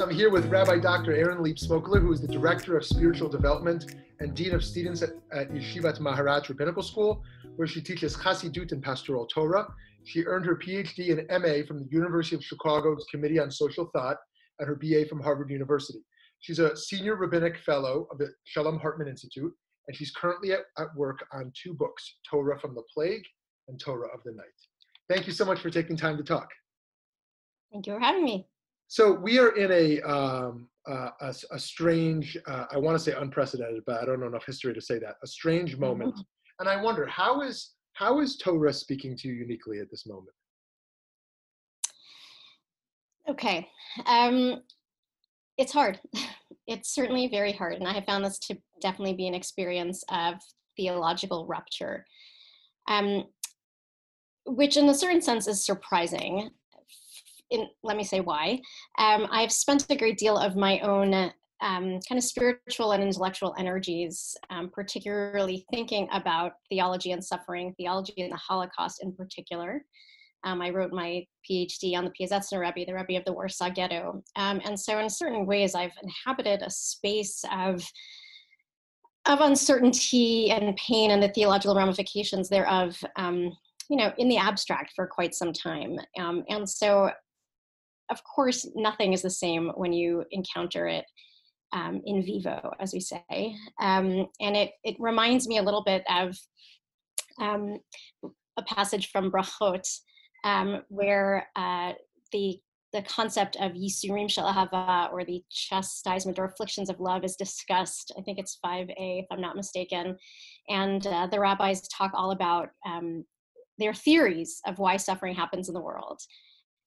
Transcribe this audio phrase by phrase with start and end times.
[0.00, 1.12] I'm here with Rabbi Dr.
[1.12, 5.10] Erin Leib Smokler, who is the Director of Spiritual Development and Dean of Students at,
[5.32, 7.22] at Yeshivat Maharat Rabbinical School,
[7.54, 9.72] where she teaches Chassidut and Pastoral Torah.
[10.02, 14.16] She earned her PhD and MA from the University of Chicago's Committee on Social Thought
[14.58, 16.00] and her BA from Harvard University.
[16.40, 19.52] She's a senior rabbinic fellow of the Shalom Hartman Institute,
[19.86, 23.24] and she's currently at, at work on two books Torah from the Plague
[23.68, 24.44] and Torah of the Night.
[25.08, 26.48] Thank you so much for taking time to talk.
[27.72, 28.48] Thank you for having me.
[28.88, 33.16] So we are in a um, uh, a, a, strange, uh, I want to say
[33.18, 35.14] unprecedented, but I don't know enough history to say that.
[35.22, 36.20] A strange moment mm-hmm
[36.58, 40.34] and I wonder how is how is Torah speaking to you uniquely at this moment?
[43.28, 43.68] Okay,
[44.06, 44.62] um,
[45.58, 46.00] it's hard.
[46.66, 50.36] It's certainly very hard, and I have found this to definitely be an experience of
[50.78, 52.06] theological rupture,
[52.88, 53.24] um,
[54.46, 56.48] which, in a certain sense, is surprising.
[57.50, 58.60] In, let me say why.
[58.98, 63.54] Um, I've spent a great deal of my own um, kind of spiritual and intellectual
[63.58, 69.84] energies, um, particularly thinking about theology and suffering, theology and the Holocaust in particular.
[70.44, 74.22] Um, I wrote my PhD on the Piazetzner Rebbe, the Rebbe of the Warsaw Ghetto.
[74.36, 77.82] Um, and so, in certain ways, I've inhabited a space of
[79.26, 83.56] of uncertainty and pain and the theological ramifications thereof, um,
[83.88, 85.98] you know, in the abstract for quite some time.
[86.18, 87.10] Um, and so,
[88.10, 91.04] of course, nothing is the same when you encounter it
[91.72, 93.56] um, in vivo, as we say.
[93.80, 96.36] Um, and it, it reminds me a little bit of
[97.40, 97.78] um,
[98.56, 99.86] a passage from Brachot
[100.44, 101.92] um, where uh,
[102.32, 102.60] the
[102.92, 108.12] the concept of Yisurim shel ahava or the chastisement or afflictions of love is discussed.
[108.16, 110.16] I think it's 5a, if I'm not mistaken.
[110.68, 113.24] And uh, the rabbis talk all about um,
[113.78, 116.20] their theories of why suffering happens in the world.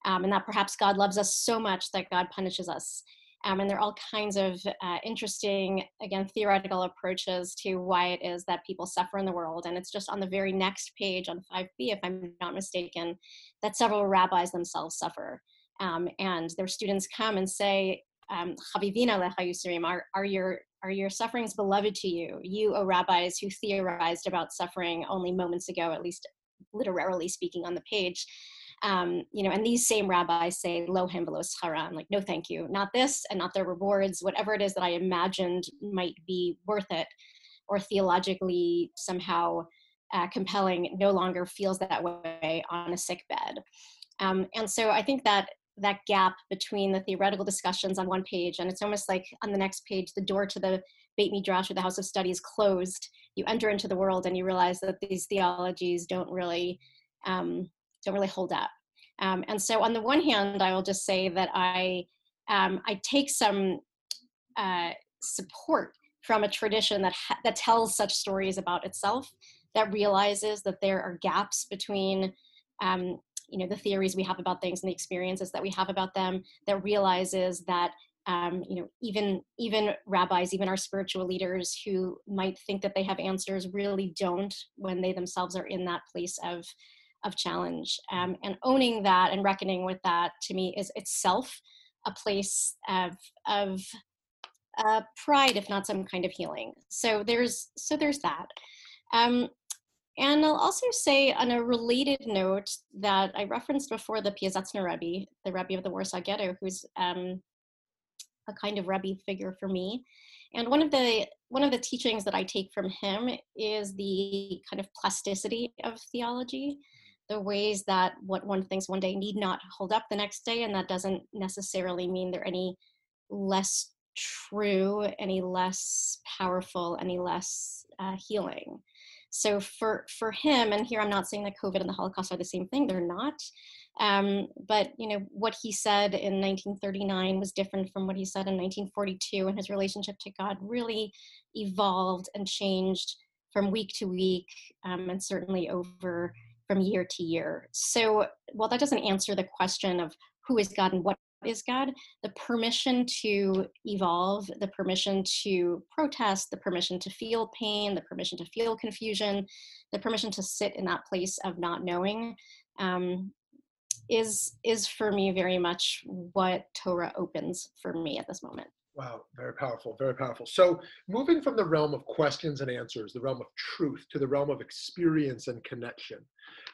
[0.07, 3.03] Um, and that perhaps God loves us so much that God punishes us.
[3.45, 8.25] Um, and there are all kinds of uh, interesting, again, theoretical approaches to why it
[8.25, 9.65] is that people suffer in the world.
[9.67, 13.17] And it's just on the very next page on 5b, if I'm not mistaken,
[13.61, 15.41] that several rabbis themselves suffer.
[15.79, 21.95] Um, and their students come and say, um, are, are your are your sufferings beloved
[21.95, 22.39] to you?
[22.43, 26.27] You, O rabbis, who theorized about suffering only moments ago, at least
[26.73, 28.25] literarily speaking on the page,
[28.83, 32.67] um, you know, and these same rabbis say, lo hembelos haram, like, no, thank you,
[32.69, 36.85] not this and not their rewards, whatever it is that I imagined might be worth
[36.91, 37.07] it
[37.67, 39.65] or theologically somehow
[40.13, 43.55] uh, compelling no longer feels that way on a sick bed.
[44.19, 45.49] Um, and so I think that
[45.79, 49.57] that gap between the theoretical discussions on one page and it's almost like on the
[49.57, 50.81] next page the door to the
[51.17, 53.09] Beit Midrash or the House of Study is closed.
[53.35, 56.79] You enter into the world and you realize that these theologies don't really
[57.25, 57.69] um,
[58.07, 58.71] don't really hold up.
[59.19, 62.05] Um, and so on the one hand, I will just say that I,
[62.49, 63.79] um, I take some
[64.55, 64.91] uh,
[65.21, 69.31] support from a tradition that, ha- that tells such stories about itself,
[69.75, 72.33] that realizes that there are gaps between
[72.81, 73.19] um,
[73.49, 76.13] you know the theories we have about things and the experiences that we have about
[76.13, 77.91] them that realizes that
[78.25, 83.03] um, you know even even rabbis even our spiritual leaders who might think that they
[83.03, 86.65] have answers really don't when they themselves are in that place of
[87.25, 91.59] of challenge um, and owning that and reckoning with that to me is itself
[92.05, 93.15] a place of
[93.47, 93.81] of
[94.77, 96.71] uh, pride if not some kind of healing.
[96.89, 98.47] So there's so there's that.
[99.13, 99.49] Um,
[100.19, 102.69] and I'll also say on a related note
[102.99, 107.39] that I referenced before the Piazetzner Rebbe, the Rebbe of the Warsaw Ghetto, who's um,
[108.49, 110.03] a kind of Rebbe figure for me.
[110.55, 114.61] And one of the one of the teachings that I take from him is the
[114.69, 116.79] kind of plasticity of theology
[117.29, 120.63] the ways that what one thinks one day need not hold up the next day
[120.63, 122.75] and that doesn't necessarily mean they're any
[123.29, 128.79] less true any less powerful any less uh, healing
[129.29, 132.37] So for for him, and here I'm not saying that COVID and the Holocaust are
[132.37, 133.35] the same thing; they're not.
[133.99, 138.47] Um, but you know what he said in 1939 was different from what he said
[138.47, 141.11] in 1942, and his relationship to God really
[141.55, 143.15] evolved and changed
[143.51, 144.47] from week to week,
[144.85, 146.33] um, and certainly over
[146.67, 147.67] from year to year.
[147.71, 150.13] So while that doesn't answer the question of
[150.47, 151.91] who is God and what is God,
[152.23, 158.37] the permission to evolve, the permission to protest, the permission to feel pain, the permission
[158.39, 159.45] to feel confusion,
[159.91, 162.35] the permission to sit in that place of not knowing
[162.79, 163.31] um,
[164.09, 168.69] is is for me very much what Torah opens for me at this moment.
[168.97, 170.47] Wow, very powerful, very powerful.
[170.47, 174.27] So, moving from the realm of questions and answers, the realm of truth, to the
[174.27, 176.17] realm of experience and connection,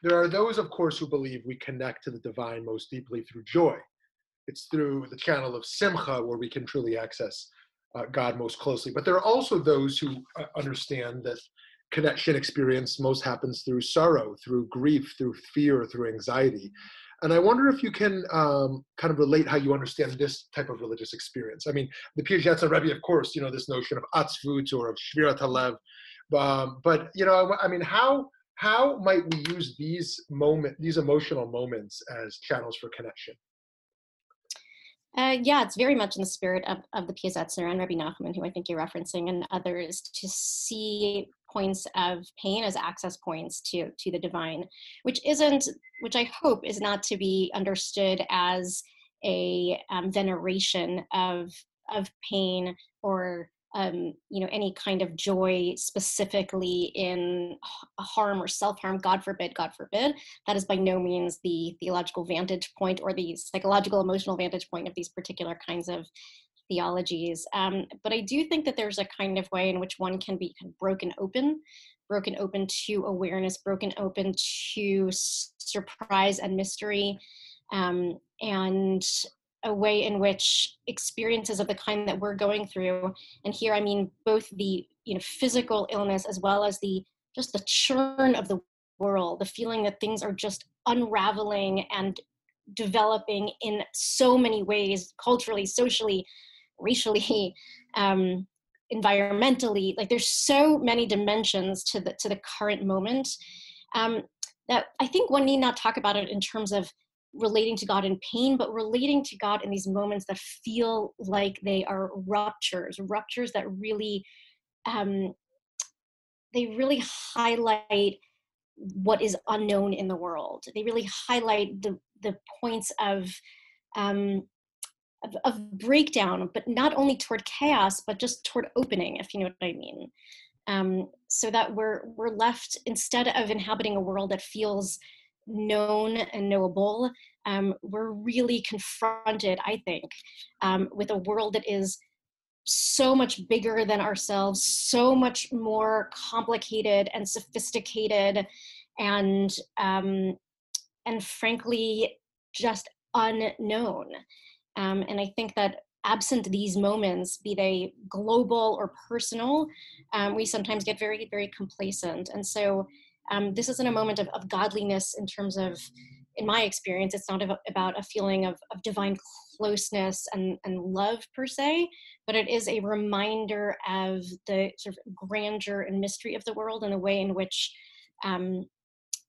[0.03, 3.43] there are those, of course, who believe we connect to the divine most deeply through
[3.43, 3.75] joy.
[4.47, 7.49] It's through the channel of simcha where we can truly access
[7.93, 8.93] uh, God most closely.
[8.93, 11.39] But there are also those who uh, understand that
[11.91, 16.71] connection experience most happens through sorrow, through grief, through fear, through anxiety.
[17.23, 20.69] And I wonder if you can um, kind of relate how you understand this type
[20.69, 21.67] of religious experience.
[21.67, 24.97] I mean, the Piagetza Rebbe, of course, you know, this notion of atzvut or of
[24.97, 25.75] shvirat halev.
[26.37, 31.47] Um, but, you know, I mean, how how might we use these moment, these emotional
[31.47, 33.33] moments as channels for connection?
[35.17, 38.35] Uh, yeah, it's very much in the spirit of, of the Piasetzner and Rabbi Nachman,
[38.35, 43.61] who I think you're referencing, and others, to see points of pain as access points
[43.61, 44.65] to to the divine,
[45.03, 45.69] which isn't,
[46.01, 48.83] which I hope is not to be understood as
[49.23, 51.51] a um, veneration of
[51.93, 57.57] of pain or um, you know any kind of joy specifically in
[57.99, 58.97] harm or self-harm.
[58.99, 60.15] God forbid god forbid.
[60.47, 64.87] That is by no means the theological vantage point or the psychological emotional vantage point
[64.87, 66.05] of these particular kinds of
[66.73, 70.17] theologies um, but i do think that there's a kind of way in which one
[70.17, 71.61] can be kind of broken open
[72.09, 74.33] broken open to awareness broken open
[74.73, 77.17] to surprise and mystery
[77.71, 79.03] um, and
[79.65, 83.13] a way in which experiences of the kind that we're going through
[83.45, 87.03] and here i mean both the you know physical illness as well as the
[87.35, 88.59] just the churn of the
[88.99, 92.19] world the feeling that things are just unraveling and
[92.75, 96.25] developing in so many ways culturally socially
[96.79, 97.53] racially
[97.95, 98.47] um,
[98.93, 103.27] environmentally like there's so many dimensions to the to the current moment
[103.95, 104.21] um,
[104.69, 106.91] that i think one need not talk about it in terms of
[107.33, 111.59] relating to God in pain, but relating to God in these moments that feel like
[111.63, 114.23] they are ruptures, ruptures that really,
[114.85, 115.33] um,
[116.53, 117.03] they really
[117.33, 118.17] highlight
[118.75, 120.63] what is unknown in the world.
[120.73, 123.29] They really highlight the the points of
[123.97, 124.43] um,
[125.23, 129.45] of, of, breakdown, but not only toward chaos, but just toward opening, if you know
[129.47, 130.11] what I mean.
[130.67, 134.99] Um, so that we're we're left instead of inhabiting a world that feels
[135.45, 137.11] known and knowable,
[137.45, 140.09] um, we're really confronted, I think,
[140.61, 141.97] um, with a world that is
[142.65, 148.47] so much bigger than ourselves, so much more complicated and sophisticated,
[148.99, 150.37] and um,
[151.05, 152.17] and frankly,
[152.53, 154.11] just unknown.
[154.75, 159.67] Um, and I think that absent these moments, be they global or personal,
[160.13, 162.29] um, we sometimes get very, very complacent.
[162.33, 162.87] And so
[163.31, 165.79] um, this isn't a moment of, of godliness in terms of
[166.35, 169.15] in my experience it's not about a feeling of, of divine
[169.55, 171.87] closeness and, and love per se
[172.25, 176.83] but it is a reminder of the sort of grandeur and mystery of the world
[176.83, 177.71] and the way in which
[178.23, 178.65] um,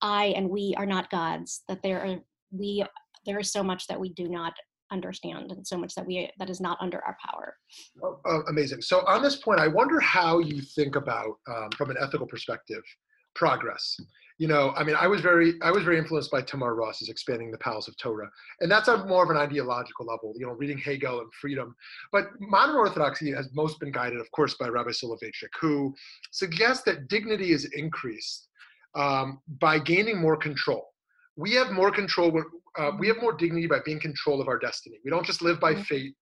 [0.01, 2.17] i and we are not gods that there are
[2.51, 2.85] we
[3.27, 4.55] there is so much that we do not
[4.95, 7.55] understand and so much that we that is not under our power
[8.03, 11.91] oh, oh, amazing so on this point i wonder how you think about um, from
[11.91, 12.83] an ethical perspective
[13.35, 13.97] progress.
[14.39, 17.53] You know, I mean, I was very, I was very influenced by Tamar Ross's expanding
[17.53, 18.29] the palace of Torah,
[18.61, 20.33] and that's on more of an ideological level.
[20.37, 21.77] You know, reading Hegel and freedom.
[22.11, 25.95] But modern Orthodoxy has most been guided, of course, by Rabbi Soloveitchik, who
[26.33, 28.49] suggests that dignity is increased
[28.97, 30.94] um, by gaining more control.
[31.37, 32.43] We have more control.
[32.79, 34.99] Uh, we have more dignity by being in control of our destiny.
[35.05, 35.83] We don't just live by mm-hmm.
[35.83, 36.15] fate,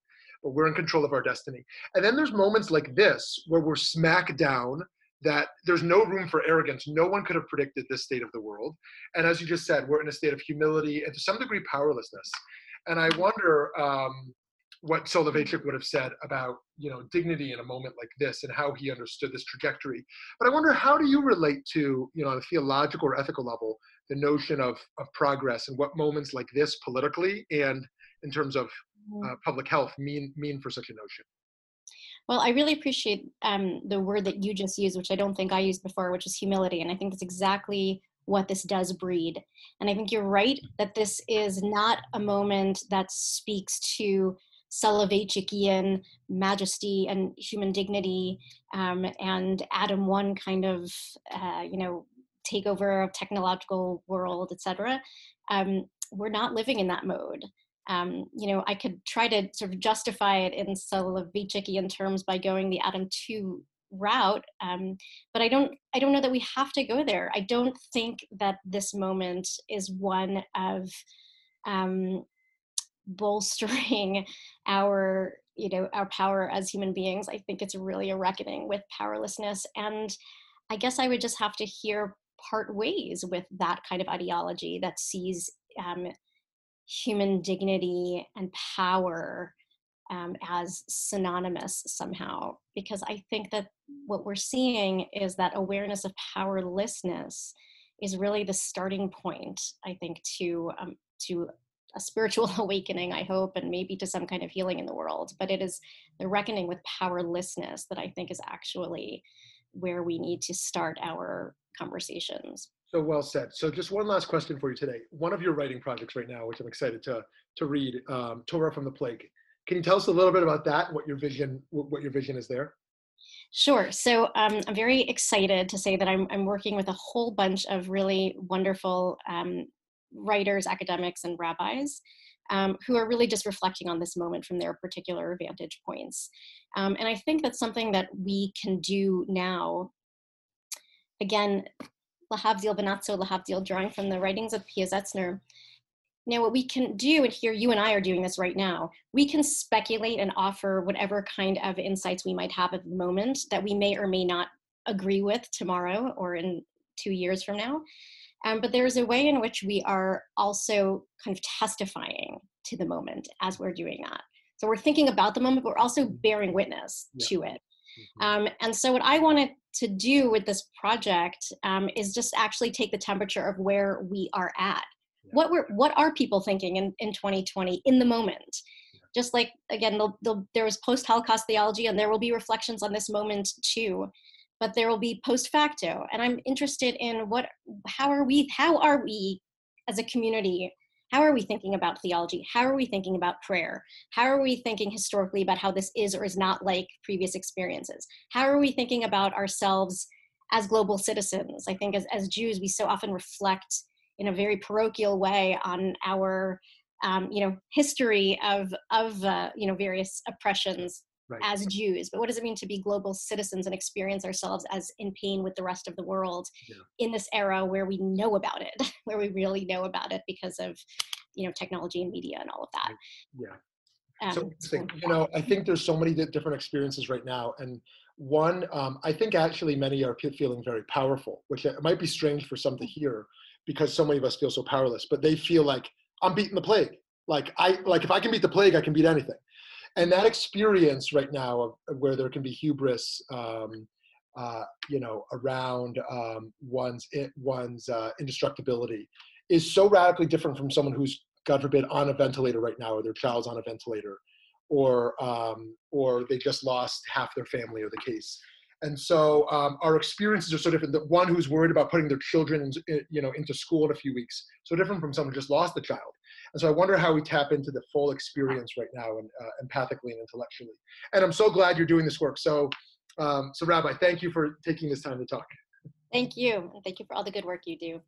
[0.43, 1.63] but we're in control of our destiny.
[1.95, 4.81] And then there's moments like this where we're smack down
[5.23, 6.87] that there's no room for arrogance.
[6.87, 8.75] No one could have predicted this state of the world.
[9.15, 11.61] And as you just said, we're in a state of humility and to some degree
[11.71, 12.29] powerlessness.
[12.87, 14.33] And I wonder um,
[14.83, 18.51] what Soloveitchik would have said about you know dignity in a moment like this and
[18.51, 20.05] how he understood this trajectory.
[20.39, 23.45] But I wonder how do you relate to you know on a theological or ethical
[23.45, 23.79] level
[24.09, 27.85] the notion of of progress and what moments like this politically and
[28.23, 29.31] in terms of mm-hmm.
[29.31, 31.25] uh, public health mean mean for such a notion.
[32.29, 35.51] Well, I really appreciate um, the word that you just used, which I don't think
[35.51, 36.81] I used before, which is humility.
[36.81, 39.41] And I think that's exactly what this does breed.
[39.81, 44.37] And I think you're right that this is not a moment that speaks to
[44.71, 48.39] Soloveitchikian majesty and human dignity
[48.73, 50.91] um, and Adam one kind of,
[51.31, 52.05] uh, you know,
[52.43, 55.01] takeover of technological world, etc.
[55.49, 57.43] Um, we're not living in that mode
[57.87, 62.37] um, you know, I could try to sort of justify it in Soloveitchikian terms by
[62.37, 64.97] going the Adam 2 route, um,
[65.33, 67.31] but I don't, I don't know that we have to go there.
[67.35, 70.89] I don't think that this moment is one of
[71.65, 72.23] um,
[73.05, 74.25] bolstering
[74.67, 77.27] our, you know, our power as human beings.
[77.29, 80.15] I think it's really a reckoning with powerlessness, and
[80.69, 82.15] I guess I would just have to hear
[82.49, 85.49] part ways with that kind of ideology that sees
[85.83, 86.07] um,
[86.87, 89.53] human dignity and power
[90.11, 92.57] um, as synonymous somehow.
[92.75, 93.67] Because i think that
[94.05, 97.53] what we're seeing is that awareness of powerlessness
[98.01, 101.47] is really the starting point i think to um, to
[101.95, 105.31] a spiritual awakening i hope and maybe to some kind of healing in the world.
[105.39, 105.79] But it is
[106.19, 109.23] the reckoning with powerlessness that i think is actually
[109.71, 113.49] where we need to start our conversations so well said.
[113.53, 114.99] So just one last question for you today.
[115.09, 117.23] One of your writing projects right now, which I'm excited to
[117.57, 119.23] to read, um, Torah from the Plague.
[119.67, 120.91] Can you tell us a little bit about that?
[120.91, 122.73] What your vision, what your vision is there?
[123.51, 123.91] Sure.
[123.91, 127.65] So um, I'm very excited to say that I'm, I'm working with a whole bunch
[127.67, 129.67] of really wonderful um,
[130.13, 132.01] writers, academics, and rabbis
[132.49, 136.29] um, who are really just reflecting on this moment from their particular vantage points.
[136.75, 139.91] Um, and I think that's something that we can do now.
[141.21, 141.65] Again,
[142.31, 145.39] Lahavdil Benatzo Lahavdil, drawing from the writings of Piasetzner.
[146.25, 148.91] Now, what we can do, and here you and I are doing this right now,
[149.13, 153.39] we can speculate and offer whatever kind of insights we might have at the moment
[153.51, 154.47] that we may or may not
[154.85, 156.63] agree with tomorrow or in
[156.97, 157.81] two years from now.
[158.45, 162.85] Um, but there's a way in which we are also kind of testifying to the
[162.85, 164.21] moment as we're doing that.
[164.57, 167.27] So we're thinking about the moment, but we're also bearing witness yeah.
[167.27, 167.61] to it.
[168.19, 168.23] Mm-hmm.
[168.23, 172.71] Um, and so, what I wanted to do with this project um, is just actually
[172.71, 174.83] take the temperature of where we are at.
[175.23, 175.31] Yeah.
[175.33, 178.57] What were what are people thinking in, in 2020 in the moment?
[178.93, 178.99] Yeah.
[179.15, 182.83] Just like again, they'll, they'll, there was post Holocaust theology, and there will be reflections
[182.83, 184.11] on this moment too.
[184.59, 187.49] But there will be post facto, and I'm interested in what,
[187.85, 189.41] how are we, how are we
[189.89, 190.71] as a community
[191.13, 192.43] how are we thinking about theology?
[192.51, 193.83] How are we thinking about prayer?
[194.09, 198.07] How are we thinking historically about how this is or is not like previous experiences?
[198.31, 200.07] How are we thinking about ourselves
[200.51, 201.65] as global citizens?
[201.69, 203.83] I think as, as Jews, we so often reflect
[204.17, 206.59] in a very parochial way on our
[207.03, 211.03] um, you know history of of uh, you know various oppressions
[211.33, 211.41] right.
[211.53, 214.91] as Jews, but what does it mean to be global citizens and experience ourselves as
[214.99, 216.75] in pain with the rest of the world yeah.
[216.99, 218.73] in this era where we know about it,
[219.05, 220.77] where we really know about it because of
[221.35, 222.93] you know technology and media and all of that.
[223.37, 223.55] Yeah.
[224.21, 227.81] Um, so you know, I think there's so many different experiences right now, and
[228.15, 232.47] one, um, I think actually many are feeling very powerful, which it might be strange
[232.47, 233.25] for some to hear
[233.65, 235.89] because so many of us feel so powerless, but they feel like
[236.21, 236.97] I'm beating the plague.
[237.27, 239.35] Like I like if I can beat the plague, I can beat anything
[239.95, 243.87] and that experience right now of, where there can be hubris um,
[244.35, 247.07] uh, you know around um, one's
[247.37, 249.07] one's uh, indestructibility
[249.49, 253.03] is so radically different from someone who's god forbid on a ventilator right now or
[253.03, 254.17] their child's on a ventilator
[254.69, 258.39] or um, or they just lost half their family or the case
[258.83, 260.91] and so um, our experiences are so different.
[260.91, 263.95] The one who's worried about putting their children, in, you know, into school in a
[263.95, 266.01] few weeks, so different from someone who just lost the child.
[266.53, 269.65] And so I wonder how we tap into the full experience right now, and uh,
[269.65, 270.73] empathically and intellectually.
[271.13, 272.37] And I'm so glad you're doing this work.
[272.37, 272.69] So,
[273.17, 275.45] um, so Rabbi, thank you for taking this time to talk.
[276.11, 278.01] Thank you, thank you for all the good work you do.